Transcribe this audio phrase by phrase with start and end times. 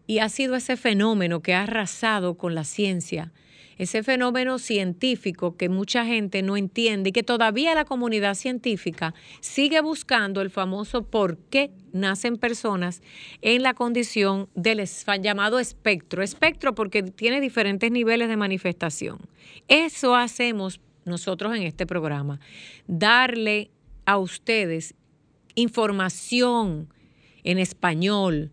[0.07, 3.31] y ha sido ese fenómeno que ha arrasado con la ciencia,
[3.77, 9.81] ese fenómeno científico que mucha gente no entiende y que todavía la comunidad científica sigue
[9.81, 13.01] buscando el famoso por qué nacen personas
[13.41, 14.83] en la condición del
[15.21, 16.23] llamado espectro.
[16.23, 19.19] Espectro porque tiene diferentes niveles de manifestación.
[19.67, 22.39] Eso hacemos nosotros en este programa,
[22.87, 23.71] darle
[24.05, 24.93] a ustedes
[25.55, 26.89] información
[27.43, 28.51] en español,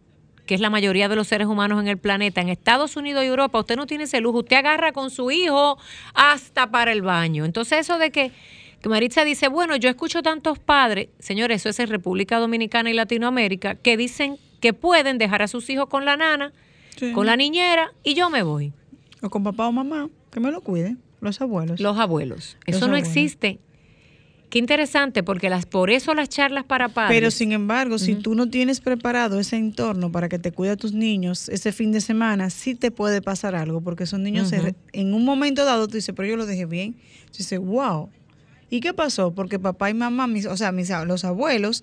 [0.47, 3.27] que es la mayoría de los seres humanos en el planeta, en Estados Unidos y
[3.27, 5.77] Europa, usted no tiene ese lujo, usted agarra con su hijo
[6.15, 7.45] hasta para el baño.
[7.45, 8.31] Entonces eso de que
[8.81, 12.95] que Maritza dice, bueno, yo escucho tantos padres, señores, eso es en República Dominicana y
[12.95, 16.53] Latinoamérica, que dicen que pueden dejar a sus hijos con la nana,
[17.15, 18.73] con la niñera, y yo me voy.
[19.23, 21.81] O con papá o mamá, que me lo cuiden, los abuelos.
[21.81, 22.57] Los abuelos.
[22.67, 23.59] Eso no existe.
[24.49, 27.17] Qué interesante, porque las, por eso las charlas para padres.
[27.17, 30.77] Pero sin embargo, si tú no tienes preparado ese entorno para que te cuide a
[30.77, 34.51] tus niños ese fin de semana, sí te puede pasar algo, porque esos niños
[34.93, 36.95] en un momento dado tú dices, pero yo lo dejé bien.
[37.27, 38.11] Tú dices, wow,
[38.71, 39.33] ¿Y qué pasó?
[39.35, 41.83] Porque papá y mamá, mis, o sea, mis, los abuelos,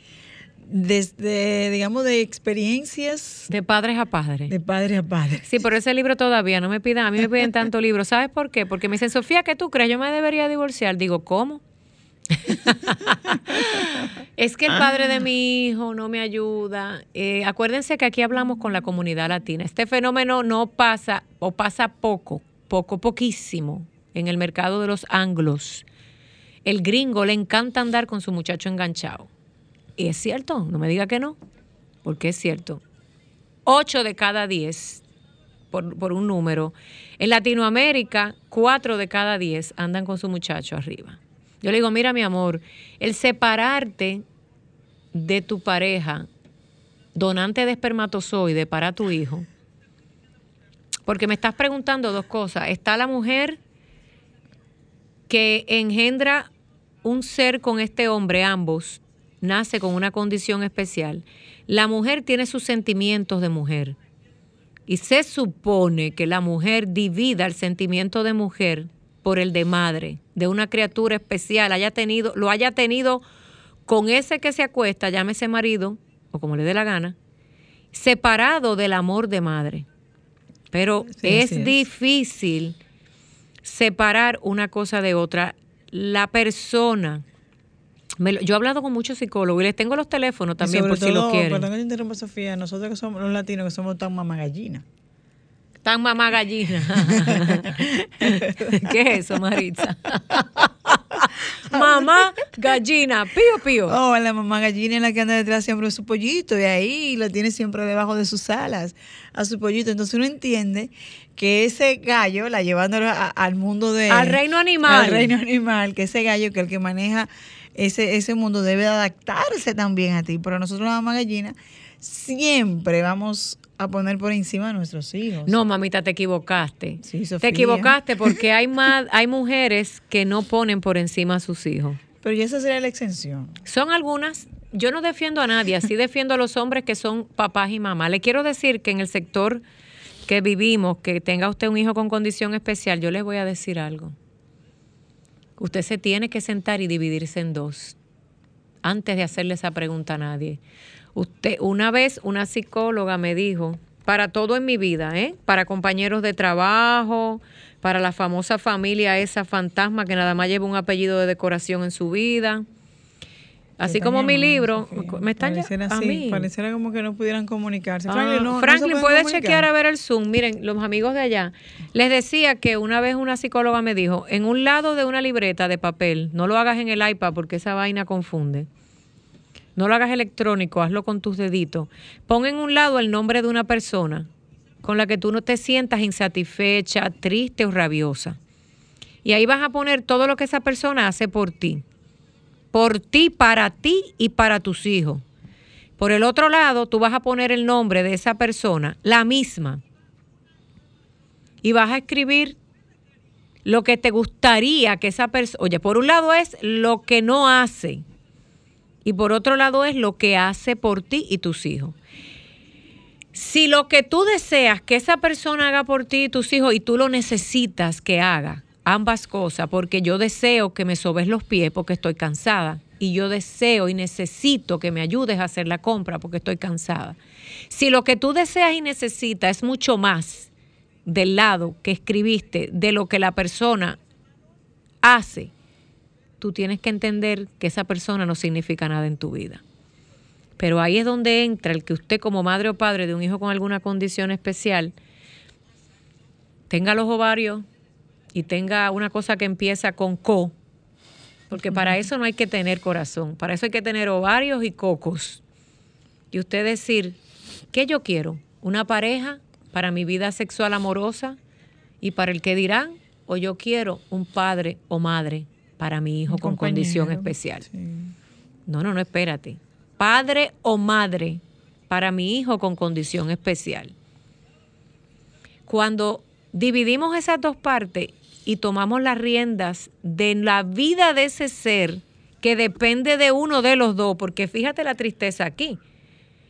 [0.65, 4.49] desde, digamos, de experiencias De padres a padres.
[4.49, 5.41] de padre a padre.
[5.43, 8.05] Sí, pero ese libro todavía no me pidan, a mí me piden tanto libro.
[8.05, 8.65] ¿Sabes por qué?
[8.65, 9.89] Porque me dicen, Sofía, ¿qué tú crees?
[9.89, 10.95] Yo me debería divorciar.
[10.95, 11.59] Digo, ¿cómo?
[14.37, 17.03] es que el padre de mi hijo no me ayuda.
[17.13, 19.65] Eh, acuérdense que aquí hablamos con la comunidad latina.
[19.65, 25.85] Este fenómeno no pasa o pasa poco, poco, poquísimo en el mercado de los anglos.
[26.63, 29.27] El gringo le encanta andar con su muchacho enganchado.
[29.95, 31.37] Y es cierto, no me diga que no,
[32.03, 32.81] porque es cierto.
[33.63, 35.03] Ocho de cada diez
[35.71, 36.73] por, por un número.
[37.19, 41.19] En Latinoamérica, cuatro de cada diez andan con su muchacho arriba.
[41.61, 42.59] Yo le digo, mira mi amor,
[42.99, 44.23] el separarte
[45.13, 46.27] de tu pareja,
[47.13, 49.45] donante de espermatozoide para tu hijo,
[51.05, 52.69] porque me estás preguntando dos cosas.
[52.69, 53.59] Está la mujer
[55.33, 56.51] que engendra
[57.01, 59.01] un ser con este hombre, ambos,
[59.41, 61.23] nace con una condición especial.
[61.65, 63.95] La mujer tiene sus sentimientos de mujer.
[64.85, 68.89] Y se supone que la mujer divida el sentimiento de mujer
[69.23, 73.23] por el de madre, de una criatura especial, haya tenido, lo haya tenido
[73.87, 75.97] con ese que se acuesta, llámese marido,
[76.29, 77.15] o como le dé la gana,
[77.91, 79.85] separado del amor de madre.
[80.69, 81.65] Pero Sí, es así es.
[81.65, 82.75] difícil
[83.63, 85.55] separar una cosa de otra.
[85.89, 87.21] La persona,
[88.19, 90.97] me lo- yo he hablado con muchos psicólogos y les tengo los teléfonos también por
[90.99, 91.51] si lo todo, quieren.
[91.51, 94.83] Perdón que te interrumpa, Sofía, nosotros que somos los latinos, que somos tan mamagallina.
[95.81, 96.81] Tan mamá gallina.
[98.19, 99.97] ¿Qué es eso, Maritza?
[101.71, 103.87] mamá gallina, pío pío.
[103.87, 107.15] Oh, la mamá gallina es la que anda detrás siempre de su pollito y ahí
[107.15, 108.95] lo tiene siempre debajo de sus alas
[109.33, 109.91] a su pollito.
[109.91, 110.89] Entonces uno entiende
[111.35, 114.09] que ese gallo, la llevándolo a- al mundo de...
[114.11, 115.05] Al reino animal.
[115.05, 117.27] Al reino animal, que ese gallo, que el que maneja
[117.73, 120.37] ese, ese mundo debe adaptarse también a ti.
[120.37, 121.55] Pero nosotros la mamá gallina
[121.99, 125.43] siempre vamos a poner por encima a nuestros hijos.
[125.47, 126.99] No, mamita, te equivocaste.
[127.01, 131.65] Sí, te equivocaste porque hay más, hay mujeres que no ponen por encima a sus
[131.65, 131.97] hijos.
[132.21, 133.49] Pero ya esa sería la exención.
[133.65, 137.71] Son algunas, yo no defiendo a nadie, así defiendo a los hombres que son papás
[137.71, 138.09] y mamás.
[138.09, 139.61] Le quiero decir que en el sector
[140.25, 143.77] que vivimos, que tenga usted un hijo con condición especial, yo les voy a decir
[143.77, 144.13] algo.
[145.59, 147.97] Usted se tiene que sentar y dividirse en dos
[148.83, 150.59] antes de hacerle esa pregunta a nadie.
[151.13, 155.35] Usted, una vez una psicóloga me dijo, para todo en mi vida, ¿eh?
[155.45, 157.41] para compañeros de trabajo,
[157.81, 161.91] para la famosa familia esa fantasma que nada más lleva un apellido de decoración en
[161.91, 162.63] su vida.
[163.77, 165.19] Así como mi libro, Sofía.
[165.19, 166.29] me están Pareciera llamando a así, mí.
[166.29, 168.07] Pareciera como que no pudieran comunicarse.
[168.07, 169.25] Ah, Franklin, no, Franklin, comunicar.
[169.25, 170.29] chequear a ver el Zoom.
[170.29, 171.53] Miren, los amigos de allá.
[171.91, 175.67] Les decía que una vez una psicóloga me dijo, en un lado de una libreta
[175.67, 178.67] de papel, no lo hagas en el iPad porque esa vaina confunde.
[179.75, 181.87] No lo hagas electrónico, hazlo con tus deditos.
[182.27, 184.27] Pon en un lado el nombre de una persona
[184.81, 188.37] con la que tú no te sientas insatisfecha, triste o rabiosa.
[189.23, 191.83] Y ahí vas a poner todo lo que esa persona hace por ti.
[192.71, 195.21] Por ti, para ti y para tus hijos.
[195.97, 199.79] Por el otro lado, tú vas a poner el nombre de esa persona, la misma,
[201.63, 202.57] y vas a escribir
[203.63, 207.47] lo que te gustaría que esa persona, oye, por un lado es lo que no
[207.47, 208.03] hace,
[209.03, 211.93] y por otro lado es lo que hace por ti y tus hijos.
[213.31, 216.79] Si lo que tú deseas que esa persona haga por ti y tus hijos y
[216.79, 221.71] tú lo necesitas que haga, ambas cosas, porque yo deseo que me sobes los pies
[221.71, 226.19] porque estoy cansada y yo deseo y necesito que me ayudes a hacer la compra
[226.19, 227.15] porque estoy cansada.
[227.69, 230.51] Si lo que tú deseas y necesitas es mucho más
[231.05, 233.99] del lado que escribiste de lo que la persona
[235.01, 235.49] hace,
[236.43, 239.63] tú tienes que entender que esa persona no significa nada en tu vida.
[240.57, 243.39] Pero ahí es donde entra el que usted como madre o padre de un hijo
[243.39, 244.91] con alguna condición especial
[246.67, 247.61] tenga los ovarios
[248.33, 250.51] y tenga una cosa que empieza con co,
[251.47, 254.71] porque para eso no hay que tener corazón, para eso hay que tener ovarios y
[254.71, 255.41] cocos.
[256.29, 257.13] Y usted decir,
[257.71, 258.37] ¿qué yo quiero?
[258.61, 259.39] ¿Una pareja
[259.71, 261.37] para mi vida sexual amorosa
[262.01, 262.95] Y para el que dirán,
[263.27, 265.45] o yo quiero un padre o madre
[265.77, 267.63] para mi hijo Un con condición especial.
[267.63, 267.77] sí.
[268.65, 269.57] No, no, no, espérate.
[269.97, 271.39] Padre o madre
[271.87, 273.91] para mi hijo con condición especial.
[275.65, 278.07] Cuando dividimos esas dos partes
[278.45, 281.99] y tomamos las riendas de la vida de ese ser
[282.41, 285.77] que depende de uno de los dos, porque fíjate la tristeza aquí.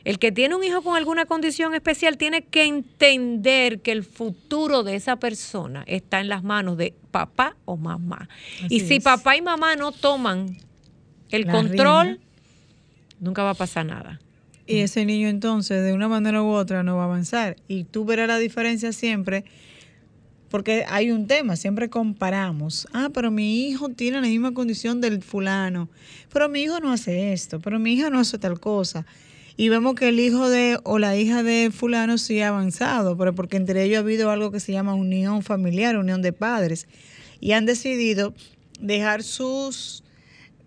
[0.05, 4.83] El que tiene un hijo con alguna condición especial tiene que entender que el futuro
[4.83, 8.27] de esa persona está en las manos de papá o mamá.
[8.69, 9.03] y si es.
[9.03, 10.57] papá y mamá no toman
[11.29, 12.19] el La control,
[13.19, 14.19] nunca va a pasar nada.
[14.65, 17.57] Y ese niño entonces, de una manera u otra, no va a avanzar.
[17.67, 19.43] Y tú verás la diferencia siempre,
[20.49, 22.87] porque hay un tema, siempre comparamos.
[22.93, 25.89] Ah, pero mi hijo tiene la misma condición del fulano,
[26.31, 29.05] pero mi hijo no hace esto, pero mi hija no hace tal cosa.
[29.55, 33.35] Y vemos que el hijo de o la hija de fulano sí ha avanzado, pero
[33.35, 36.87] porque entre ellos ha habido algo que se llama unión familiar, unión de padres.
[37.39, 38.33] Y han decidido
[38.79, 40.03] dejar sus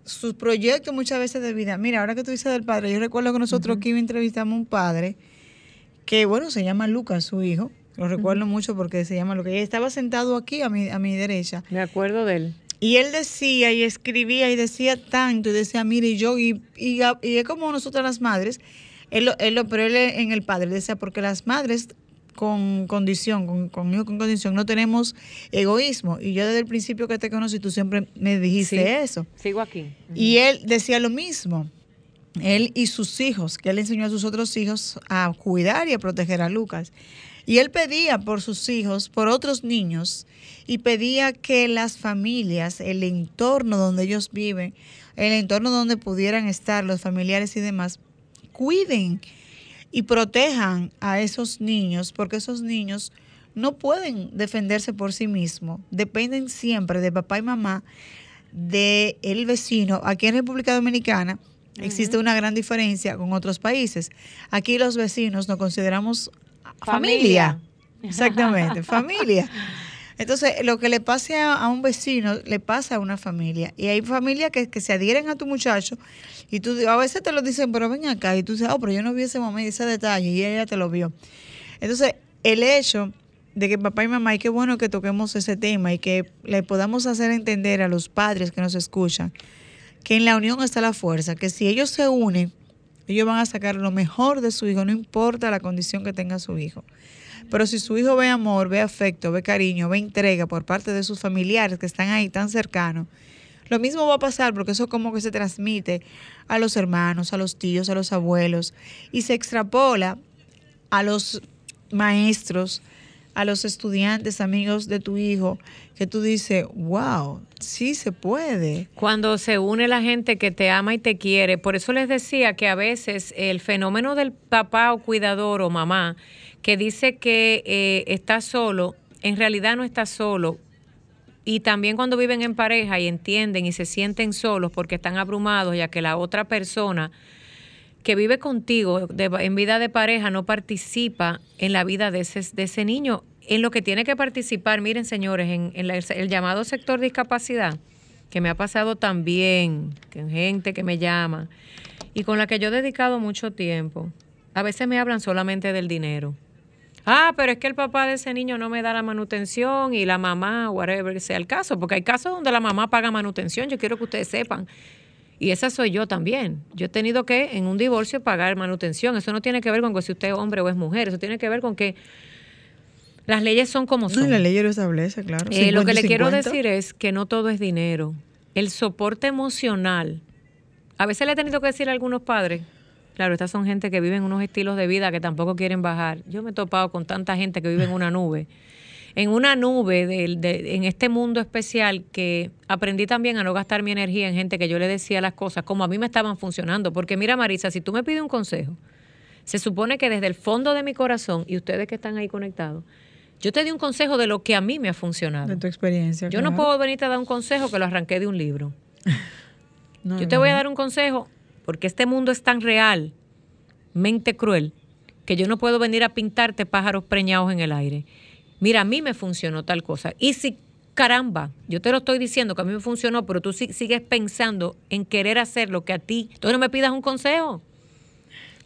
[0.07, 1.77] sus proyectos muchas veces de vida.
[1.77, 4.65] Mira, ahora que tú dices del padre, yo recuerdo que nosotros aquí entrevistamos a un
[4.65, 5.17] padre
[6.05, 7.71] que, bueno, se llama Lucas, su hijo.
[7.97, 9.53] Lo recuerdo mucho porque se llama Lucas.
[9.53, 11.63] Y estaba sentado aquí a mi, a mi derecha.
[11.69, 12.55] Me acuerdo de él.
[12.79, 17.37] Y él decía y escribía y decía tanto y decía, mire, yo, y, y, y
[17.37, 18.59] es como nosotras las madres,
[19.09, 21.87] él, lo- él, lo- pero él en el padre decía, porque las madres
[22.35, 25.15] con condición, con, con hijos con condición, no tenemos
[25.51, 26.19] egoísmo.
[26.21, 28.83] Y yo desde el principio que te conocí, tú siempre me dijiste Sí.
[29.03, 29.25] eso.
[29.35, 29.87] Sigo aquí.
[30.13, 31.67] Y él decía lo mismo.
[32.39, 35.97] Él y sus hijos, que él enseñó a sus otros hijos a cuidar y a
[35.99, 36.91] proteger a Lucas.
[37.47, 40.27] Y él pedía por sus hijos, por otros niños,
[40.67, 44.75] y pedía que las familias, el entorno donde ellos viven,
[45.15, 48.01] el entorno donde pudieran estar los familiares y demás,
[48.51, 49.21] cuiden
[49.93, 53.13] y protejan a esos niños, porque esos niños
[53.55, 57.81] no pueden defenderse por sí mismos, dependen siempre de papá y mamá,
[58.51, 60.01] de el vecino.
[60.03, 61.39] Aquí en República Dominicana
[61.77, 64.09] existe una gran diferencia con otros países.
[64.51, 66.29] Aquí los vecinos nos consideramos
[66.83, 67.59] familia.
[68.03, 69.49] Exactamente, familia.
[70.17, 73.73] Entonces, lo que le pase a, un vecino, le pasa a una familia.
[73.77, 75.97] Y hay familias que, que se adhieren a tu muchacho
[76.49, 78.35] y tú a veces te lo dicen, pero ven acá.
[78.35, 80.77] Y tú dices, oh, pero yo no vi ese momento, ese detalle, y ella te
[80.77, 81.11] lo vio.
[81.81, 83.13] Entonces, el hecho
[83.53, 86.63] de que papá y mamá, y qué bueno que toquemos ese tema y que le
[86.63, 89.33] podamos hacer entender a los padres que nos escuchan
[90.07, 92.53] que en la unión está la fuerza, que si ellos se unen,
[93.07, 96.39] ellos van a sacar lo mejor de su hijo, no importa la condición que tenga
[96.39, 96.83] su hijo.
[97.49, 101.03] Pero si su hijo ve amor, ve afecto, ve cariño, ve entrega por parte de
[101.03, 103.07] sus familiares que están ahí tan cercanos,
[103.69, 106.01] lo mismo va a pasar porque eso como que se transmite
[106.47, 108.73] a los hermanos, a los tíos, a los abuelos
[109.11, 110.17] y se extrapola
[110.89, 111.41] a los
[111.91, 112.81] maestros,
[113.37, 115.59] a los estudiantes, amigos de tu hijo,
[115.95, 118.89] que tú dices, wow, sí se puede.
[118.95, 122.55] Cuando se une la gente que te ama y te quiere, por eso les decía
[122.55, 126.15] que a veces el fenómeno del papá o cuidador o mamá
[126.63, 130.57] que dice que eh, está solo, en realidad no está solo.
[131.45, 135.77] Y también cuando viven en pareja y entienden y se sienten solos porque están abrumados,
[135.77, 137.11] ya que la otra persona
[138.07, 142.63] que vive contigo en vida de pareja no participa en la vida de ese, de
[142.63, 147.77] ese niño, en lo que tiene que participar, miren señores, en, el llamado sector discapacidad,
[148.29, 151.49] que me ha pasado también, gente que me llama
[152.13, 154.09] y con la que yo he dedicado mucho tiempo.
[154.53, 156.33] A veces me hablan solamente del dinero.
[157.05, 160.05] Ah, pero es que el papá de ese niño no me da la manutención y
[160.05, 163.77] la mamá, whatever sea el caso, porque hay casos donde la mamá paga manutención, yo
[163.77, 164.65] quiero que ustedes sepan.
[165.39, 166.63] Y esa soy yo también.
[166.73, 169.15] Yo he tenido que, en un divorcio, pagar manutención.
[169.17, 171.09] Eso no tiene que ver con que si usted es hombre o es mujer.
[171.09, 171.95] Eso tiene que ver con que
[173.27, 174.25] las leyes son como No, son.
[174.25, 175.45] y la ley lo establece, claro.
[175.51, 176.49] Eh, lo que 50 y le quiero 50.
[176.49, 178.15] decir es que no todo es dinero.
[178.55, 180.21] El soporte emocional.
[180.97, 182.63] A veces le he tenido que decir a algunos padres,
[183.15, 186.19] claro, estas son gente que viven unos estilos de vida que tampoco quieren bajar.
[186.27, 188.47] Yo me he topado con tanta gente que vive en una nube.
[189.19, 193.81] En una nube, del- de- en este mundo especial, que aprendí también a no gastar
[193.81, 196.37] mi energía en gente que yo le decía las cosas como a mí me estaban
[196.37, 196.93] funcionando.
[196.93, 198.77] Porque mira, Marisa, si tú me pides un consejo,
[199.43, 202.83] se supone que desde el fondo de mi corazón, y ustedes que están ahí conectados,
[203.41, 205.47] yo te di un consejo de lo que a mí me ha funcionado.
[205.47, 206.29] De tu experiencia.
[206.29, 208.71] Yo no puedo venirte a dar un consejo que lo arranqué de un libro.
[210.03, 211.27] No, Yo te no, voy a dar un consejo
[211.65, 213.11] porque este mundo es tan real,
[213.93, 214.71] mente cruel,
[215.25, 218.05] que yo no puedo venir a pintarte pájaros preñados en el aire.
[218.59, 220.13] Mira, a mí me funcionó tal cosa.
[220.19, 220.57] Y si,
[220.95, 224.01] caramba, yo te lo estoy diciendo que a mí me funcionó, pero tú si- sigues
[224.01, 227.61] pensando en querer hacer lo que a ti, entonces no me pidas un consejo.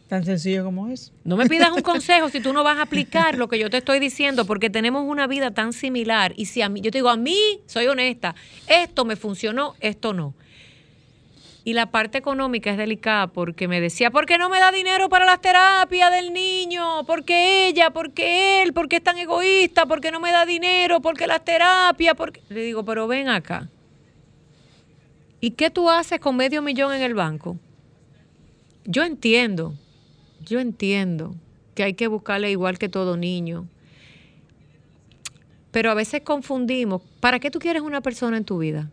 [0.08, 1.10] Tan sencillo como es.
[1.24, 3.78] No me pidas un consejo si tú no vas a aplicar lo que yo te
[3.78, 6.34] estoy diciendo, porque tenemos una vida tan similar.
[6.36, 7.36] Y si a mí, yo te digo, a mí,
[7.66, 8.34] soy honesta,
[8.66, 10.34] esto me funcionó, esto no.
[11.64, 15.08] Y la parte económica es delicada porque me decía, ¿por qué no me da dinero
[15.08, 17.04] para las terapias del niño?
[17.04, 17.90] ¿Por qué ella?
[17.90, 18.72] ¿Por qué él?
[18.72, 19.86] ¿Por qué es tan egoísta?
[19.86, 21.00] ¿Por qué no me da dinero?
[21.00, 22.16] ¿Por qué las terapias?
[22.48, 23.68] Le digo, pero ven acá.
[25.40, 27.56] ¿Y qué tú haces con medio millón en el banco?
[28.84, 29.74] Yo entiendo,
[30.44, 31.36] yo entiendo
[31.74, 33.68] que hay que buscarle igual que todo niño.
[35.70, 38.90] Pero a veces confundimos, ¿para qué tú quieres una persona en tu vida?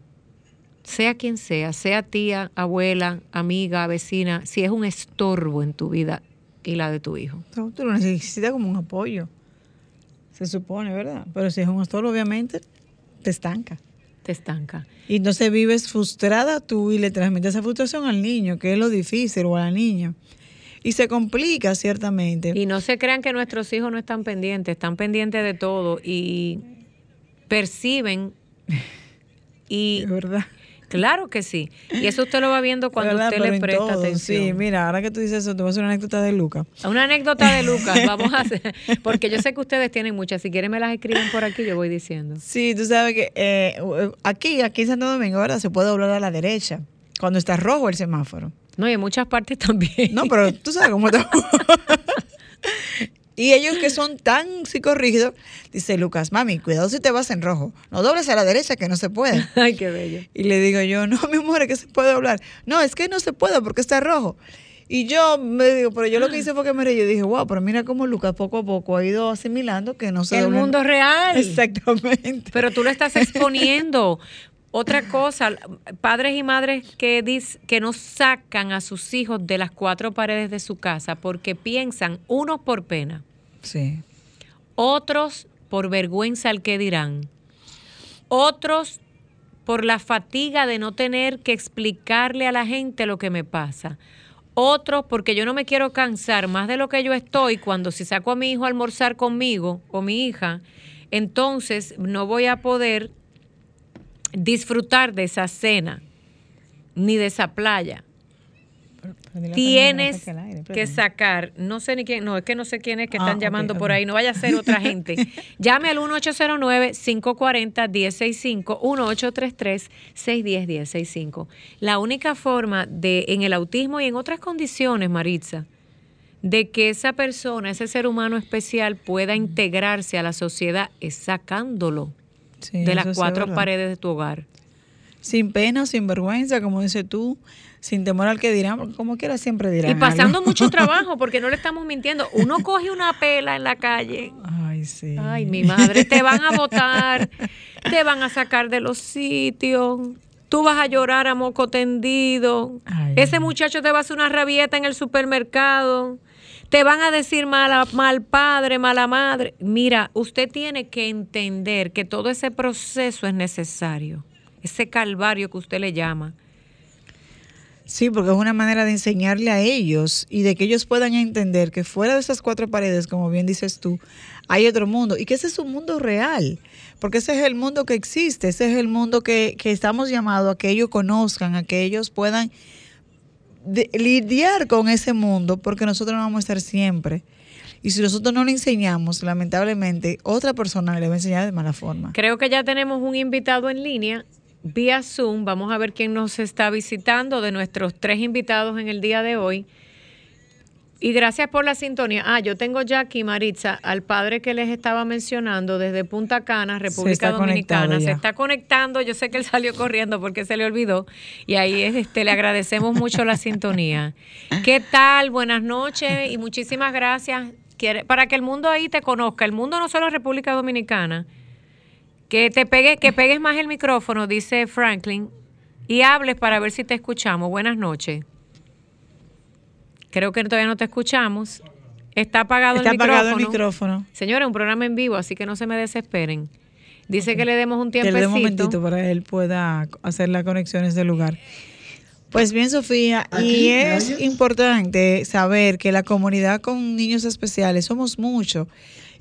[0.89, 6.23] Sea quien sea, sea tía, abuela, amiga, vecina, si es un estorbo en tu vida
[6.63, 7.43] y la de tu hijo.
[7.55, 9.29] No, tú lo necesitas como un apoyo,
[10.33, 11.27] se supone, ¿verdad?
[11.33, 12.61] Pero si es un estorbo, obviamente,
[13.21, 13.77] te estanca.
[14.23, 14.87] Te estanca.
[15.07, 18.89] Y entonces vives frustrada tú y le transmites esa frustración al niño, que es lo
[18.89, 20.15] difícil, o a la niña.
[20.81, 22.53] Y se complica ciertamente.
[22.55, 26.61] Y no se crean que nuestros hijos no están pendientes, están pendientes de todo y
[27.47, 28.33] perciben
[29.69, 30.45] y verdad.
[30.89, 31.69] Claro que sí.
[31.91, 34.43] Y eso usted lo va viendo cuando usted le presta atención.
[34.43, 36.65] Sí, mira, ahora que tú dices eso, te voy a hacer una anécdota de Lucas.
[36.83, 38.75] Una anécdota de Lucas, vamos a hacer.
[39.01, 40.41] Porque yo sé que ustedes tienen muchas.
[40.41, 42.35] Si quieren, me las escriben por aquí, yo voy diciendo.
[42.41, 43.79] Sí, tú sabes que eh,
[44.23, 46.81] aquí, aquí en Santo Domingo, ahora se puede doblar a la derecha
[47.19, 48.51] cuando está rojo el semáforo.
[48.77, 50.13] No, y en muchas partes también.
[50.13, 51.29] No, pero tú sabes cómo está.
[53.39, 55.33] Y ellos que son tan psicorrígidos,
[55.71, 57.71] dice Lucas, mami, cuidado si te vas en rojo.
[57.89, 59.47] No dobles a la derecha, que no se puede.
[59.55, 60.19] Ay, qué bello.
[60.33, 62.41] Y le digo yo, no, mi amor, es que se puede doblar.
[62.65, 64.35] No, es que no se puede porque está rojo.
[64.89, 66.97] Y yo me digo, pero yo lo que hice fue que me reí.
[66.97, 70.25] Yo dije, wow, pero mira cómo Lucas poco a poco ha ido asimilando que no
[70.25, 71.37] se El mundo real.
[71.37, 72.51] Exactamente.
[72.51, 74.19] Pero tú lo estás exponiendo.
[74.71, 75.51] Otra cosa,
[76.01, 80.51] padres y madres que, dis, que no sacan a sus hijos de las cuatro paredes
[80.51, 83.23] de su casa porque piensan, unos por pena,
[83.61, 84.01] Sí.
[84.75, 87.29] Otros por vergüenza al que dirán.
[88.27, 88.99] Otros
[89.65, 93.99] por la fatiga de no tener que explicarle a la gente lo que me pasa.
[94.53, 98.03] Otros porque yo no me quiero cansar más de lo que yo estoy cuando si
[98.03, 100.61] saco a mi hijo a almorzar conmigo o mi hija,
[101.11, 103.11] entonces no voy a poder
[104.33, 106.01] disfrutar de esa cena
[106.95, 108.03] ni de esa playa
[109.53, 110.25] tienes
[110.71, 113.37] que sacar, no sé ni quién, no, es que no sé quién es que están
[113.37, 115.15] ah, llamando por ahí, no vaya a ser otra gente.
[115.57, 118.81] Llame al 1809-540-1065,
[120.15, 121.47] 1833-610-1065.
[121.79, 125.65] La única forma de, en el autismo y en otras condiciones, Maritza,
[126.41, 132.11] de que esa persona, ese ser humano especial pueda integrarse a la sociedad es sacándolo
[132.71, 134.45] de las cuatro paredes de tu hogar.
[135.21, 137.37] Sin pena, sin vergüenza, como dices tú,
[137.79, 139.91] sin temor al que dirán, como quiera siempre dirán.
[139.91, 142.27] Y pasando mucho trabajo, porque no le estamos mintiendo.
[142.33, 144.33] Uno coge una pela en la calle.
[144.43, 145.15] Ay, sí.
[145.19, 147.29] Ay, mi madre, te van a votar,
[147.89, 149.99] te van a sacar de los sitios.
[150.49, 152.81] Tú vas a llorar a moco tendido.
[153.15, 156.17] Ese muchacho te va a hacer una rabieta en el supermercado.
[156.69, 159.53] Te van a decir mal, mal padre, mala madre.
[159.59, 164.23] Mira, usted tiene que entender que todo ese proceso es necesario.
[164.61, 166.33] Ese calvario que usted le llama
[167.89, 171.71] Sí, porque es una manera de enseñarle a ellos y de que ellos puedan entender
[171.71, 173.99] que fuera de esas cuatro paredes, como bien dices tú,
[174.47, 176.59] hay otro mundo y que ese es un mundo real,
[176.99, 180.55] porque ese es el mundo que existe, ese es el mundo que, estamos llamados a
[180.55, 182.51] que ellos conozcan, a que ellos puedan
[183.65, 187.23] lidiar con ese mundo, porque nosotros no vamos a estar siempre.
[187.81, 191.73] Y si nosotros no le enseñamos, lamentablemente, otra persona le va a enseñar de mala
[191.73, 192.11] forma.
[192.13, 194.25] Creo que ya tenemos un invitado en línea
[194.63, 195.45] vía Zoom.
[195.45, 199.37] Vamos a ver quién nos está visitando de nuestros tres invitados en el día de
[199.37, 199.65] hoy.
[201.01, 202.23] Y gracias por la sintonía.
[202.25, 206.77] Ah, yo tengo ya aquí, Maritza, al padre que les estaba mencionando desde Punta Cana,
[206.77, 208.01] República Dominicana.
[208.01, 208.99] Se está conectando.
[208.99, 211.05] Yo sé que él salió corriendo porque se le olvidó.
[211.45, 214.13] Y ahí este, le agradecemos mucho la sintonía.
[214.65, 215.29] ¿Qué tal?
[215.29, 217.51] Buenas noches y muchísimas gracias.
[218.05, 219.45] Para que el mundo ahí te conozca.
[219.45, 221.25] El mundo no solo República Dominicana
[222.29, 225.29] que te pegues, que pegues más el micrófono, dice Franklin,
[225.87, 227.49] y hables para ver si te escuchamos.
[227.49, 228.23] Buenas noches.
[230.11, 231.63] Creo que todavía no te escuchamos.
[232.15, 233.41] Está apagado, Está el, apagado micrófono.
[233.41, 234.05] el micrófono.
[234.13, 236.49] Señora, un programa en vivo, así que no se me desesperen.
[237.07, 238.15] Dice que le demos un tiempecito.
[238.15, 241.37] Que le demos un momentito para que él pueda hacer las conexiones del lugar.
[242.29, 248.67] Pues bien, Sofía, y es importante saber que la comunidad con niños especiales somos muchos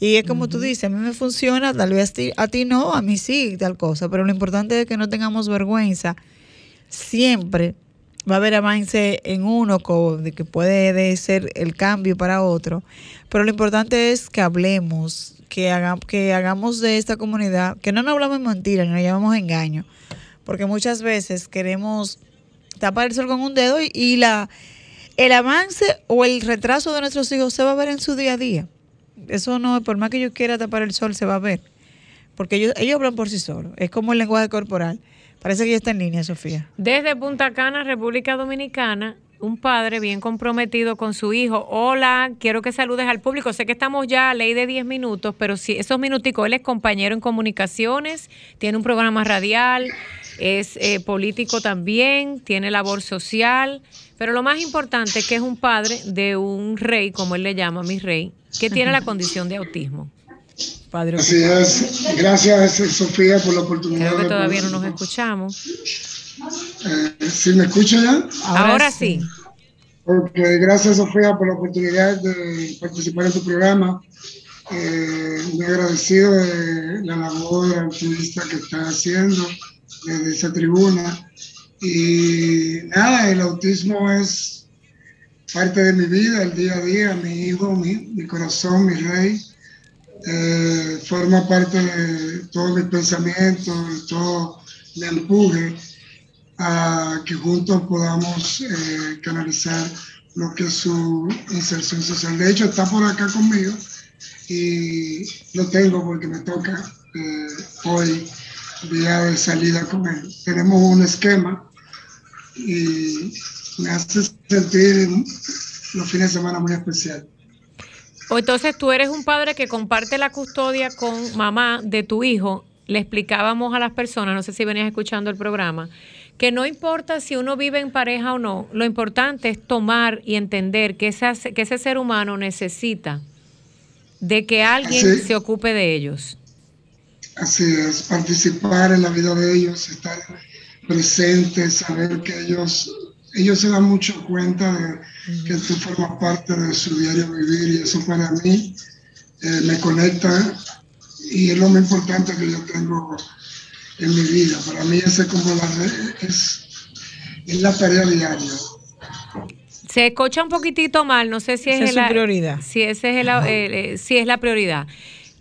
[0.01, 3.03] y es como tú dices, a mí me funciona, tal vez a ti, no, a
[3.03, 6.17] mí sí, tal cosa, pero lo importante es que no tengamos vergüenza
[6.89, 7.75] siempre
[8.29, 9.79] va a haber avance en uno
[10.19, 12.83] de que puede ser el cambio para otro,
[13.29, 15.75] pero lo importante es que hablemos, que,
[16.07, 19.85] que hagamos de esta comunidad, que no nos hablamos mentira, ni nos llamamos engaño,
[20.45, 22.19] porque muchas veces queremos
[22.79, 24.49] tapar el sol con un dedo y, la
[25.17, 28.35] el avance o el retraso de nuestros hijos se va a ver en su día
[28.35, 28.69] a día.
[29.29, 31.61] Eso no, por más que yo quiera tapar el sol, se va a ver.
[32.35, 33.73] Porque ellos, ellos hablan por sí solos.
[33.77, 35.01] Es como el lenguaje corporal.
[35.41, 36.69] Parece que ya está en línea, Sofía.
[36.77, 41.67] Desde Punta Cana, República Dominicana, un padre bien comprometido con su hijo.
[41.71, 43.53] Hola, quiero que saludes al público.
[43.53, 46.63] Sé que estamos ya a ley de 10 minutos, pero si esos minuticos, él es
[46.63, 49.89] compañero en comunicaciones, tiene un programa radial,
[50.39, 53.83] es eh, político también, tiene labor social,
[54.17, 57.55] pero lo más importante es que es un padre de un rey, como él le
[57.55, 60.11] llama, mi rey, que tiene la condición de autismo.
[60.91, 62.17] Padre Así es.
[62.17, 64.09] Gracias, Sofía, por la oportunidad.
[64.09, 65.67] Creo que todavía no nos escuchamos.
[66.87, 68.29] Eh, ¿Sí me escucha ya?
[68.45, 69.21] Ahora, sí.
[70.05, 74.01] Porque gracias, Sofía, por la oportunidad de participar en tu programa.
[74.71, 79.47] Eh, muy agradecido de la labor activista que está haciendo
[80.07, 81.31] desde esa tribuna.
[81.81, 84.58] Y nada, el autismo es
[85.53, 89.43] parte de mi vida, el día a día, mi hijo, mi, corazón, mi rey.
[90.27, 94.61] Eh, forma parte de todos mis pensamientos, todo
[94.97, 95.77] mi empuje
[96.59, 99.89] a que juntos podamos eh, canalizar
[100.35, 102.37] lo que es su inserción social.
[102.37, 103.73] De hecho, está por acá conmigo
[104.49, 105.25] y
[105.55, 106.83] lo tengo porque me toca
[107.15, 107.47] eh,
[107.85, 108.29] hoy
[108.91, 110.35] día de salida con él.
[110.45, 111.65] Tenemos un esquema
[112.57, 113.33] y
[113.79, 115.09] me hace sentir
[115.95, 117.27] los fines de semana muy especial.
[118.31, 122.65] O entonces tú eres un padre que comparte la custodia con mamá de tu hijo.
[122.87, 125.89] Le explicábamos a las personas, no sé si venías escuchando el programa,
[126.39, 130.37] que no importa si uno vive en pareja o no, lo importante es tomar y
[130.37, 133.21] entender que ese, que ese ser humano necesita
[134.21, 136.39] de que alguien se ocupe de ellos.
[137.37, 140.19] Así es, participar en la vida de ellos, estar
[140.87, 142.91] presente, saber que ellos,
[143.35, 145.01] ellos se dan mucho cuenta de
[145.45, 148.75] que tú formas parte de su diario vivir y eso para mí
[149.43, 150.59] eh, me conecta
[151.31, 153.17] y es lo más importante que yo tengo
[153.99, 154.59] en mi vida.
[154.67, 155.85] Para mí ese como la,
[156.21, 156.69] es,
[157.47, 158.53] es la tarea diaria.
[159.89, 162.61] Se escucha un poquitito mal, no sé si es, la prioridad.
[162.61, 164.87] Si, ese es eh, eh, si es la prioridad.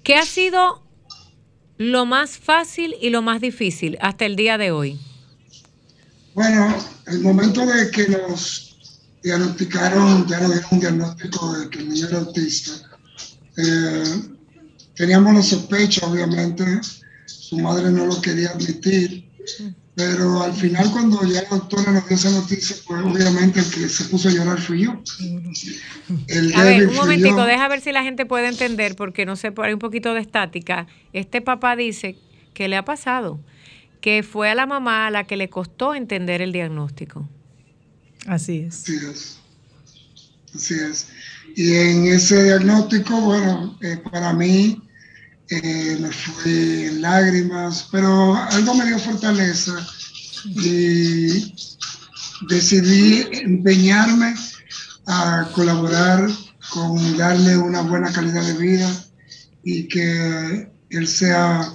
[0.03, 0.83] ¿Qué ha sido
[1.77, 4.99] lo más fácil y lo más difícil hasta el día de hoy?
[6.37, 6.71] Bueno,
[7.07, 8.77] el momento de que nos
[9.23, 12.73] diagnosticaron, ya nos dieron un diagnóstico de que el niño era autista,
[13.57, 14.21] eh,
[14.95, 16.63] teníamos la sospecha, obviamente,
[17.25, 19.27] su madre no lo quería admitir,
[19.95, 23.89] pero al final cuando ya la doctora nos dio esa noticia, pues obviamente el que
[23.89, 24.91] se puso a llorar fui yo.
[26.55, 29.73] a ver, un momentico, deja ver si la gente puede entender, porque no sé, hay
[29.73, 30.85] un poquito de estática.
[31.13, 32.15] Este papá dice
[32.53, 33.39] que le ha pasado,
[34.01, 37.27] que fue a la mamá a la que le costó entender el diagnóstico.
[38.25, 38.81] Así es.
[38.83, 39.39] Así es.
[40.55, 41.07] Así es.
[41.55, 44.81] Y en ese diagnóstico, bueno, eh, para mí
[45.49, 49.73] eh, me fui en lágrimas, pero algo me dio fortaleza
[50.45, 51.55] y
[52.49, 54.35] decidí empeñarme
[55.07, 56.29] a colaborar
[56.69, 58.91] con darle una buena calidad de vida
[59.63, 61.73] y que él sea,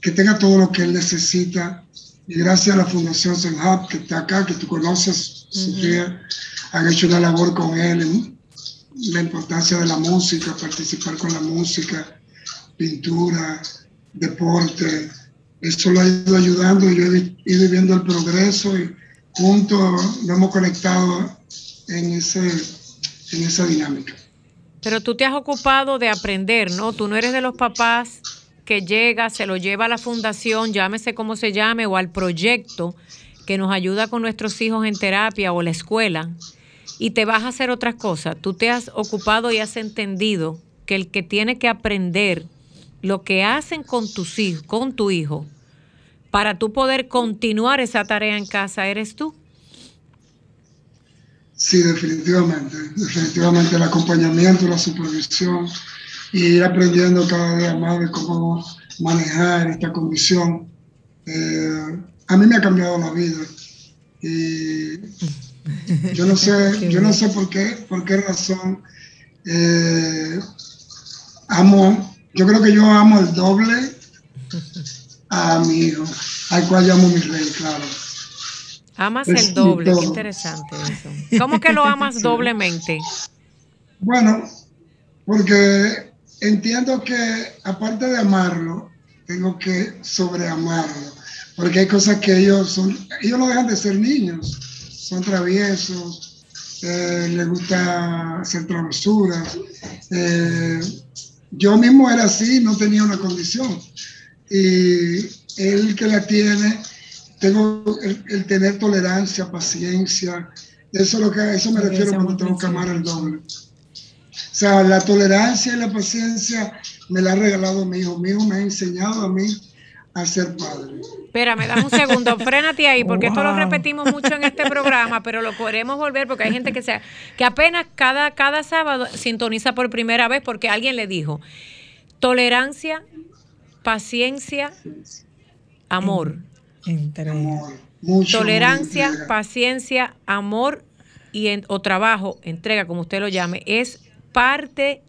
[0.00, 1.84] que tenga todo lo que él necesita.
[2.28, 6.20] Y gracias a la Fundación Senhab, que está acá, que tú conoces, Sofía,
[6.72, 8.38] han hecho una labor con él en
[9.12, 12.18] la importancia de la música, participar con la música,
[12.76, 13.62] pintura,
[14.12, 15.10] deporte.
[15.60, 18.94] Eso lo ha ido ayudando y yo he ido viendo el progreso y
[19.32, 21.38] juntos lo hemos conectado
[21.88, 24.14] en, ese, en esa dinámica.
[24.82, 26.92] Pero tú te has ocupado de aprender, ¿no?
[26.92, 28.20] Tú no eres de los papás
[28.66, 32.94] que llega, se lo lleva a la fundación, llámese como se llame, o al proyecto
[33.46, 36.30] que nos ayuda con nuestros hijos en terapia o la escuela,
[36.98, 38.36] y te vas a hacer otras cosas.
[38.40, 42.44] Tú te has ocupado y has entendido que el que tiene que aprender
[43.00, 45.46] lo que hacen con tus hijos, con tu hijo,
[46.30, 49.34] para tú poder continuar esa tarea en casa, eres tú.
[51.54, 55.66] Sí, definitivamente, definitivamente el acompañamiento, la supervisión
[56.32, 58.64] y ir aprendiendo cada día más de cómo
[59.00, 60.68] manejar esta condición.
[61.26, 61.98] Eh,
[62.28, 63.44] a mí me ha cambiado la vida
[64.20, 64.98] y
[66.14, 68.82] yo no sé, yo no sé por qué, por qué razón
[69.44, 70.40] eh,
[71.48, 73.96] amo yo creo que yo amo el doble
[75.30, 76.04] a mi hijo,
[76.50, 77.84] al cual llamo mi rey, claro.
[78.98, 81.10] Amas el doble, qué interesante eso.
[81.38, 82.98] ¿Cómo que lo amas doblemente?
[84.00, 84.44] Bueno,
[85.24, 88.90] porque entiendo que aparte de amarlo,
[89.26, 91.12] tengo que sobreamarlo,
[91.56, 94.58] porque hay cosas que ellos son, ellos no dejan de ser niños,
[94.90, 96.44] son traviesos,
[96.82, 99.58] eh, les gusta hacer travesuras.
[100.10, 100.80] Eh,
[101.52, 103.80] yo mismo era así, no tenía una condición.
[104.50, 105.18] Y
[105.56, 106.80] él que la tiene,
[107.40, 110.48] tengo el, tener tolerancia, paciencia,
[110.92, 113.40] eso, lo que, eso me refiero cuando tengo que amar el doble.
[114.56, 116.80] O sea, la tolerancia y la paciencia
[117.10, 118.18] me la ha regalado mi hijo.
[118.18, 119.44] Mi hijo me ha enseñado a mí
[120.14, 120.94] a ser padre.
[121.26, 125.42] Espérame, dame un segundo, frénate ahí, porque esto lo repetimos mucho en este programa, pero
[125.42, 127.02] lo podremos volver porque hay gente que sea,
[127.36, 131.38] que apenas cada, cada sábado sintoniza por primera vez porque alguien le dijo
[132.18, 133.02] tolerancia,
[133.82, 134.72] paciencia,
[135.90, 136.38] amor.
[138.32, 140.82] tolerancia, paciencia, amor
[141.30, 144.05] y o trabajo, entrega, como usted lo llame, es
[144.36, 145.00] parte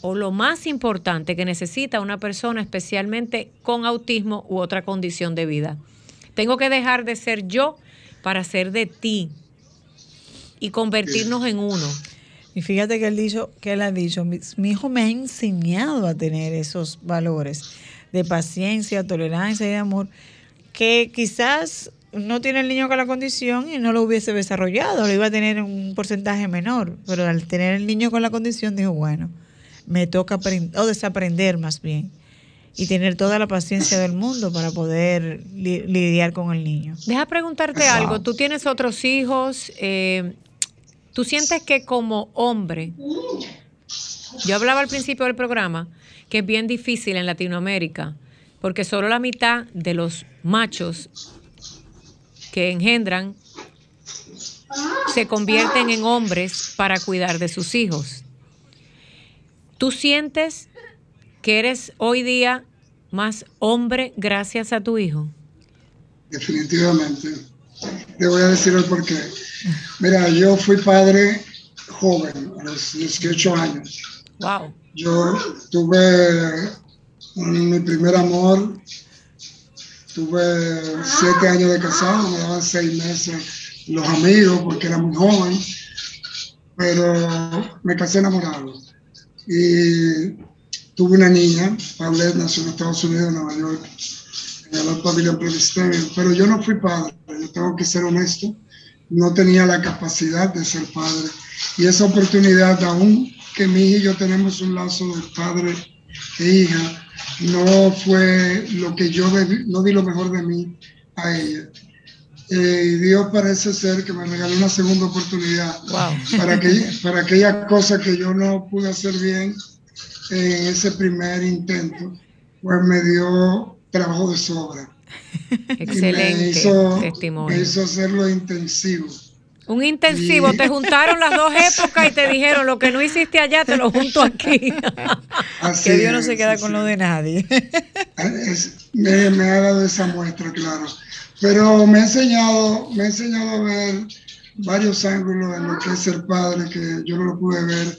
[0.00, 5.46] o lo más importante que necesita una persona, especialmente con autismo u otra condición de
[5.46, 5.76] vida.
[6.34, 7.76] Tengo que dejar de ser yo
[8.24, 9.30] para ser de ti
[10.58, 11.88] y convertirnos en uno.
[12.56, 16.14] Y fíjate que él, dicho, que él ha dicho, mi, hijo me ha enseñado a
[16.16, 17.76] tener esos valores
[18.12, 20.08] de paciencia, tolerancia y amor,
[20.72, 25.12] que quizás no tiene el niño con la condición y no lo hubiese desarrollado, lo
[25.12, 28.92] iba a tener un porcentaje menor, pero al tener el niño con la condición dijo,
[28.92, 29.30] bueno,
[29.86, 32.10] me toca aprender, o desaprender más bien,
[32.76, 36.94] y tener toda la paciencia del mundo para poder lidiar con el niño.
[37.06, 40.34] Deja preguntarte algo, tú tienes otros hijos, eh,
[41.12, 42.92] tú sientes que como hombre,
[44.44, 45.88] yo hablaba al principio del programa,
[46.28, 48.16] que es bien difícil en Latinoamérica,
[48.60, 51.08] porque solo la mitad de los machos
[52.56, 53.36] que engendran
[55.12, 58.24] se convierten en hombres para cuidar de sus hijos.
[59.76, 60.68] ¿Tú sientes
[61.42, 62.64] que eres hoy día
[63.10, 65.28] más hombre gracias a tu hijo?
[66.30, 67.34] Definitivamente.
[68.18, 69.20] Te voy a decir el porqué.
[70.00, 71.44] Mira, yo fui padre
[71.88, 74.24] joven, a los 18 años.
[74.40, 74.72] Wow.
[74.94, 75.36] Yo
[75.70, 76.70] tuve
[77.34, 78.80] mi primer amor
[80.16, 85.58] Tuve siete años de casado, me daban seis meses los amigos porque era muy joven,
[86.74, 88.72] pero me casé enamorado.
[89.46, 90.32] Y
[90.94, 93.86] tuve una niña, Paulette nació en Estados Unidos, en Nueva York,
[94.72, 98.56] en el Pavilion Presbyterian, pero yo no fui padre, yo tengo que ser honesto,
[99.10, 101.28] no tenía la capacidad de ser padre.
[101.76, 105.74] Y esa oportunidad, aún que mi hija y yo tenemos un lazo de padre
[106.38, 107.05] e hija,
[107.40, 109.30] no fue lo que yo
[109.66, 110.76] no di lo mejor de mí
[111.16, 111.68] a ella.
[112.48, 115.76] Eh, y Dios parece ser que me regaló una segunda oportunidad
[116.36, 119.54] para, que, para aquella cosa que yo no pude hacer bien
[120.30, 122.12] en ese primer intento,
[122.62, 124.96] pues me dio trabajo de sobra.
[125.68, 126.62] Excelente
[127.00, 127.56] testimonio.
[127.56, 129.06] Me hizo hacerlo intensivo.
[129.66, 133.64] Un intensivo, te juntaron las dos épocas y te dijeron lo que no hiciste allá
[133.64, 134.72] te lo junto aquí.
[135.84, 137.46] que Dios no se queda con lo de nadie.
[138.92, 140.86] me, ha dado esa muestra, claro.
[141.40, 144.06] Pero me ha enseñado, me ha enseñado a ver
[144.58, 147.98] varios ángulos en lo que es ser padre que yo no lo pude ver,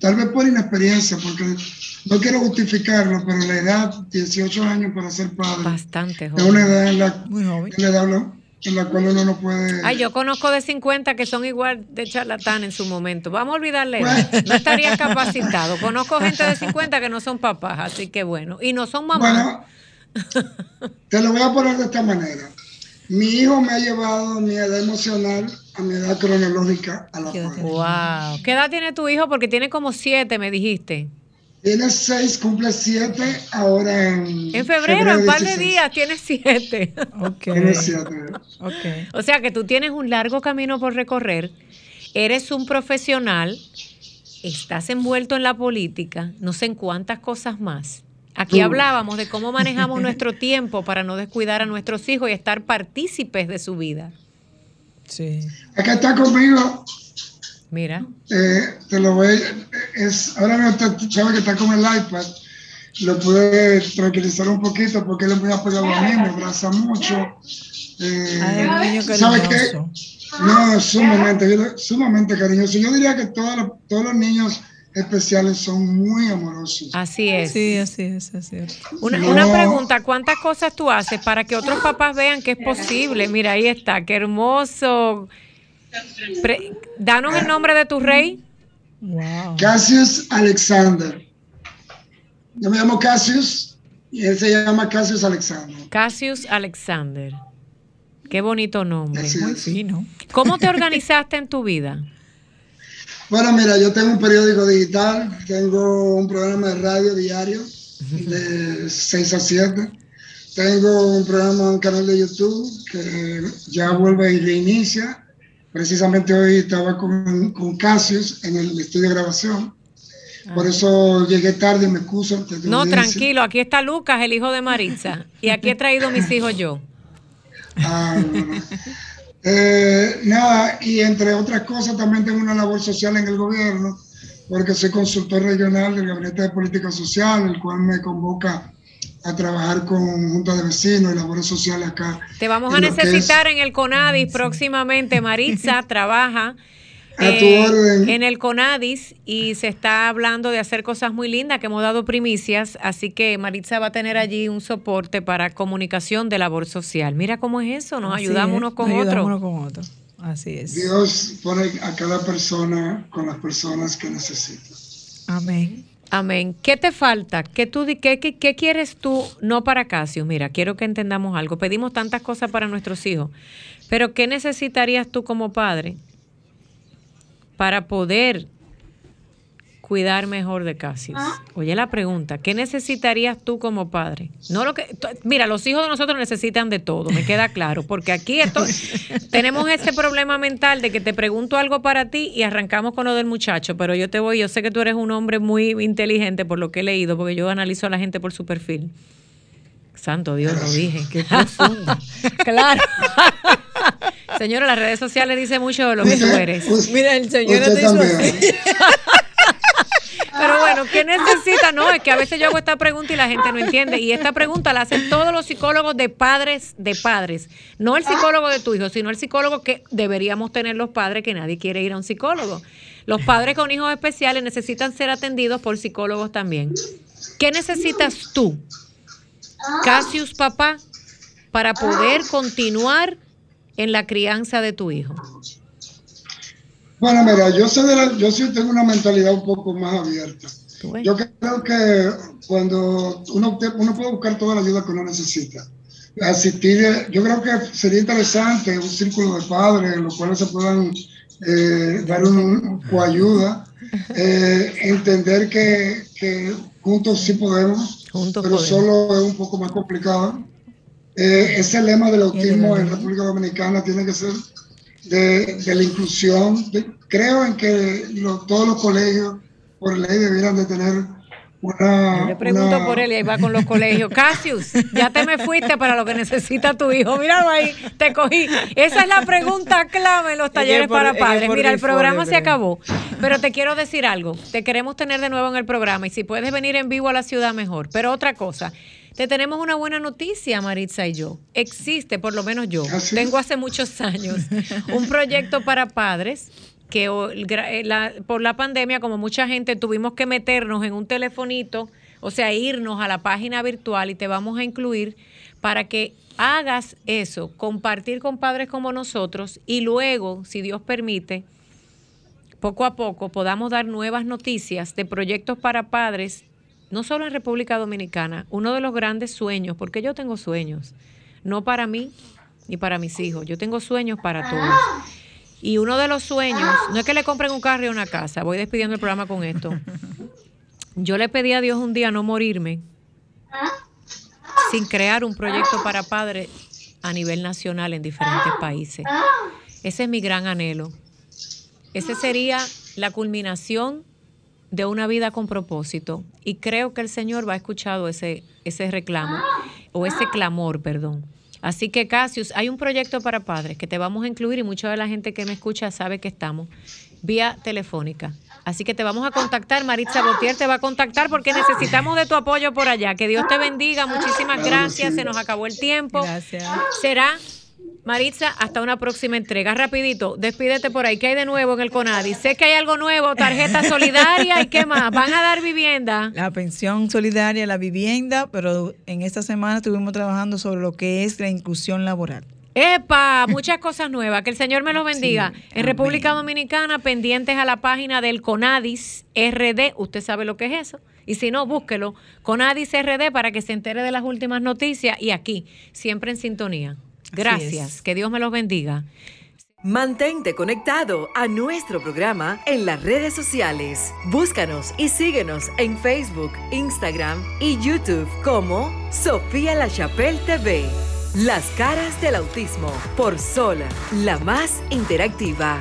[0.00, 1.56] tal vez por inexperiencia, porque
[2.04, 6.44] no quiero justificarlo, pero la edad, 18 años para ser padre, Bastante joven.
[6.44, 7.72] es una edad en la, Muy joven.
[7.76, 8.26] En la edad,
[8.64, 9.80] en la cual uno no puede...
[9.84, 13.30] Ay, yo conozco de 50 que son igual de charlatán en su momento.
[13.30, 14.00] Vamos a olvidarle.
[14.00, 15.76] no estaría capacitado.
[15.78, 18.58] Conozco gente de 50 que no son papás, así que bueno.
[18.60, 19.32] Y no son mamás.
[19.32, 19.64] Bueno,
[21.08, 22.50] te lo voy a poner de esta manera.
[23.08, 28.42] Mi hijo me ha llevado mi edad emocional a mi edad cronológica a la Wow.
[28.42, 29.28] ¿Qué edad tiene tu hijo?
[29.28, 31.08] Porque tiene como siete, me dijiste.
[31.66, 34.54] Tiene seis, cumple siete ahora en.
[34.54, 36.94] En febrero, en un par de días, tiene siete.
[37.18, 37.42] Ok.
[37.42, 38.26] Tiene siete.
[38.60, 39.08] Okay.
[39.12, 41.50] O sea que tú tienes un largo camino por recorrer.
[42.14, 43.58] Eres un profesional,
[44.44, 48.04] estás envuelto en la política, no sé en cuántas cosas más.
[48.36, 52.62] Aquí hablábamos de cómo manejamos nuestro tiempo para no descuidar a nuestros hijos y estar
[52.62, 54.12] partícipes de su vida.
[55.08, 55.40] Sí.
[55.74, 56.84] Acá está conmigo
[57.76, 58.06] Mira.
[58.30, 59.38] Eh, te lo voy.
[59.94, 62.24] Es, ahora mismo tú sabes que está con el iPad.
[63.00, 67.14] Lo pude tranquilizar un poquito porque él es muy apegado a mí, me abraza mucho.
[68.00, 69.78] Eh, Ay, ¿Sabes qué?
[70.40, 72.78] No, sumamente, sumamente cariñoso.
[72.78, 74.62] Yo diría que todos los, todos los niños
[74.94, 76.88] especiales son muy amorosos.
[76.94, 77.52] Así es.
[77.52, 78.78] Sí, así es, así es.
[79.02, 79.32] Una, No.
[79.32, 83.28] una pregunta, ¿cuántas cosas tú haces para que otros papás vean que es posible?
[83.28, 85.28] Mira, ahí está, qué hermoso.
[86.42, 88.42] Pre- danos el nombre de tu rey.
[89.00, 89.56] Wow.
[89.58, 91.24] Cassius Alexander.
[92.56, 93.76] Yo me llamo Cassius
[94.10, 95.76] y él se llama Cassius Alexander.
[95.90, 97.32] Cassius Alexander.
[98.30, 99.22] Qué bonito nombre.
[99.22, 99.62] Así Muy es.
[99.62, 100.06] fino.
[100.32, 102.02] ¿Cómo te organizaste en tu vida?
[103.28, 107.60] Bueno, mira, yo tengo un periódico digital, tengo un programa de radio diario
[108.10, 109.90] de 6 a 7.
[110.54, 115.25] Tengo un programa, un canal de YouTube que ya vuelve y reinicia.
[115.76, 119.74] Precisamente hoy estaba con, con Cassius en el estudio de grabación.
[120.54, 122.46] Por eso llegué tarde y me excuso.
[122.64, 123.02] No, audiencia.
[123.02, 125.26] tranquilo, aquí está Lucas, el hijo de Maritza.
[125.42, 126.80] Y aquí he traído mis hijos yo.
[127.76, 128.62] Ah, bueno.
[129.48, 133.98] Eh, nada, y entre otras cosas también tengo una labor social en el gobierno,
[134.48, 138.72] porque soy consultor regional del Gabinete de Política Social, el cual me convoca
[139.26, 142.20] a trabajar con juntas de vecinos y labores sociales acá.
[142.38, 145.20] Te vamos a es- necesitar en el CONADIS próximamente.
[145.20, 146.56] Maritza trabaja
[147.18, 148.08] A tu eh, orden.
[148.10, 152.04] en el CONADIS y se está hablando de hacer cosas muy lindas que hemos dado
[152.04, 157.14] primicias, así que Maritza va a tener allí un soporte para comunicación de labor social.
[157.14, 159.26] Mira cómo es eso, nos Así ayudamos es, unos con nos ayudamos otros.
[159.26, 159.82] uno con otro.
[160.18, 160.74] Así es.
[160.74, 164.74] Dios pone a cada persona con las personas que necesita.
[165.28, 165.85] Amén.
[166.10, 166.54] Amén.
[166.62, 167.42] ¿Qué te falta?
[167.42, 169.24] ¿Qué, tú, qué, qué, qué quieres tú?
[169.40, 170.24] No para Casio.
[170.24, 171.58] Mira, quiero que entendamos algo.
[171.58, 173.30] Pedimos tantas cosas para nuestros hijos.
[173.88, 175.96] Pero ¿qué necesitarías tú como padre
[177.56, 178.46] para poder
[179.86, 181.18] cuidar mejor de Casius?
[181.54, 184.30] Oye la pregunta, ¿qué necesitarías tú como padre?
[184.50, 184.86] No lo que
[185.22, 188.64] mira, los hijos de nosotros necesitan de todo, me queda claro, porque aquí esto,
[189.30, 193.14] tenemos ese problema mental de que te pregunto algo para ti y arrancamos con lo
[193.14, 196.44] del muchacho, pero yo te voy, yo sé que tú eres un hombre muy inteligente
[196.44, 198.90] por lo que he leído, porque yo analizo a la gente por su perfil.
[199.94, 201.00] Santo Dios, lo dije.
[201.10, 201.96] Qué profundo.
[202.44, 202.82] claro.
[204.38, 206.66] Señora, las redes sociales dicen mucho de lo que tú eres.
[206.68, 207.96] Usted- Mira, el señor te hizo.
[210.46, 211.72] Pero bueno, ¿qué necesita?
[211.72, 213.98] No, es que a veces yo hago esta pregunta y la gente no entiende.
[213.98, 217.48] Y esta pregunta la hacen todos los psicólogos de padres de padres.
[217.78, 221.34] No el psicólogo de tu hijo, sino el psicólogo que deberíamos tener los padres, que
[221.34, 222.62] nadie quiere ir a un psicólogo.
[223.06, 226.74] Los padres con hijos especiales necesitan ser atendidos por psicólogos también.
[227.38, 228.56] ¿Qué necesitas tú,
[229.84, 230.76] Casius papá,
[231.50, 233.16] para poder continuar
[233.76, 235.14] en la crianza de tu hijo?
[236.98, 240.48] Bueno, mira, yo soy de la- yo sí tengo una mentalidad un poco más abierta.
[241.02, 242.10] Yo creo que
[242.46, 245.66] cuando uno, puede buscar toda la ayuda que uno necesita.
[246.22, 250.90] Asistir, yo creo que sería interesante un círculo de padres en los cuales se puedan
[251.46, 253.64] eh, dar un coayuda,
[254.14, 258.66] eh, entender que, que juntos sí podemos, Juntos pero podemos.
[258.66, 260.42] solo es un poco más complicado.
[261.16, 264.32] Eh, ese lema del autismo en República Dominicana tiene que ser
[265.08, 266.70] de, de la inclusión.
[266.70, 269.36] De- creo en que lo- todos los colegios,
[269.78, 271.04] por ley, debieran de tener
[271.62, 272.20] una...
[272.20, 274.10] Yo le pregunto una- por él y ahí va con los colegios.
[274.12, 277.16] Casius, ya te me fuiste para lo que necesita tu hijo.
[277.18, 278.46] Míralo ahí, te cogí.
[278.76, 281.48] Esa es la pregunta clave en los talleres por- para padres.
[281.50, 282.78] Mira, el programa se acabó,
[283.20, 284.36] pero te quiero decir algo.
[284.52, 287.12] Te queremos tener de nuevo en el programa y si puedes venir en vivo a
[287.12, 287.88] la ciudad, mejor.
[287.92, 288.72] Pero otra cosa.
[289.16, 291.38] Te tenemos una buena noticia, Maritza y yo.
[291.54, 294.42] Existe, por lo menos yo, ¿Ah, tengo hace muchos años,
[294.92, 296.50] un proyecto para padres
[296.90, 301.88] que eh, la- por la pandemia, como mucha gente, tuvimos que meternos en un telefonito,
[302.20, 305.16] o sea, irnos a la página virtual y te vamos a incluir
[305.62, 311.44] para que hagas eso, compartir con padres como nosotros y luego, si Dios permite,
[312.60, 316.44] poco a poco podamos dar nuevas noticias de proyectos para padres,
[316.90, 320.94] no solo en República Dominicana, uno de los grandes sueños, porque yo tengo sueños,
[321.44, 322.12] no para mí
[322.68, 324.74] ni para mis hijos, yo tengo sueños para todos.
[325.62, 328.42] Y uno de los sueños, no es que le compren un carro y una casa,
[328.42, 329.78] voy despidiendo el programa con esto.
[330.94, 332.80] Yo le pedí a Dios un día no morirme
[334.70, 336.48] sin crear un proyecto para padres
[337.02, 339.04] a nivel nacional en diferentes países.
[339.82, 340.92] Ese es mi gran anhelo.
[341.94, 342.58] Ese sería
[342.96, 344.04] la culminación
[344.76, 346.22] de una vida con propósito.
[346.44, 349.38] Y creo que el Señor va a escuchado ese, ese reclamo,
[349.92, 351.24] o ese clamor, perdón.
[351.62, 354.90] Así que, Casius, hay un proyecto para padres que te vamos a incluir y mucha
[354.90, 356.68] de la gente que me escucha sabe que estamos
[357.22, 358.34] vía telefónica.
[358.64, 362.26] Así que te vamos a contactar, Maritza Botier te va a contactar porque necesitamos de
[362.26, 363.14] tu apoyo por allá.
[363.14, 366.22] Que Dios te bendiga, muchísimas gracias, se nos acabó el tiempo.
[366.22, 366.64] Gracias.
[367.00, 367.36] Será
[368.06, 369.74] Maritza, hasta una próxima entrega.
[369.74, 371.18] Rapidito, despídete por ahí.
[371.18, 372.34] ¿Qué hay de nuevo en el CONADI?
[372.34, 375.10] Sé que hay algo nuevo, tarjeta solidaria y qué más.
[375.10, 376.30] ¿Van a dar vivienda?
[376.32, 381.40] La pensión solidaria, la vivienda, pero en esta semana estuvimos trabajando sobre lo que es
[381.40, 382.44] la inclusión laboral.
[382.76, 383.46] ¡Epa!
[383.48, 384.42] Muchas cosas nuevas.
[384.42, 385.52] Que el Señor me los bendiga.
[385.74, 389.94] en República Dominicana, pendientes a la página del CONADIS RD.
[389.96, 391.00] Usted sabe lo que es eso.
[391.26, 392.14] Y si no, búsquelo.
[392.42, 395.20] CONADIS RD para que se entere de las últimas noticias.
[395.20, 396.96] Y aquí, siempre en sintonía.
[397.32, 398.02] Gracias.
[398.02, 399.04] Que Dios me los bendiga.
[399.82, 404.12] Mantente conectado a nuestro programa en las redes sociales.
[404.26, 410.84] Búscanos y síguenos en Facebook, Instagram y YouTube como Sofía La Chapelle TV.
[411.36, 413.78] Las caras del autismo por Sol,
[414.12, 415.80] la más interactiva.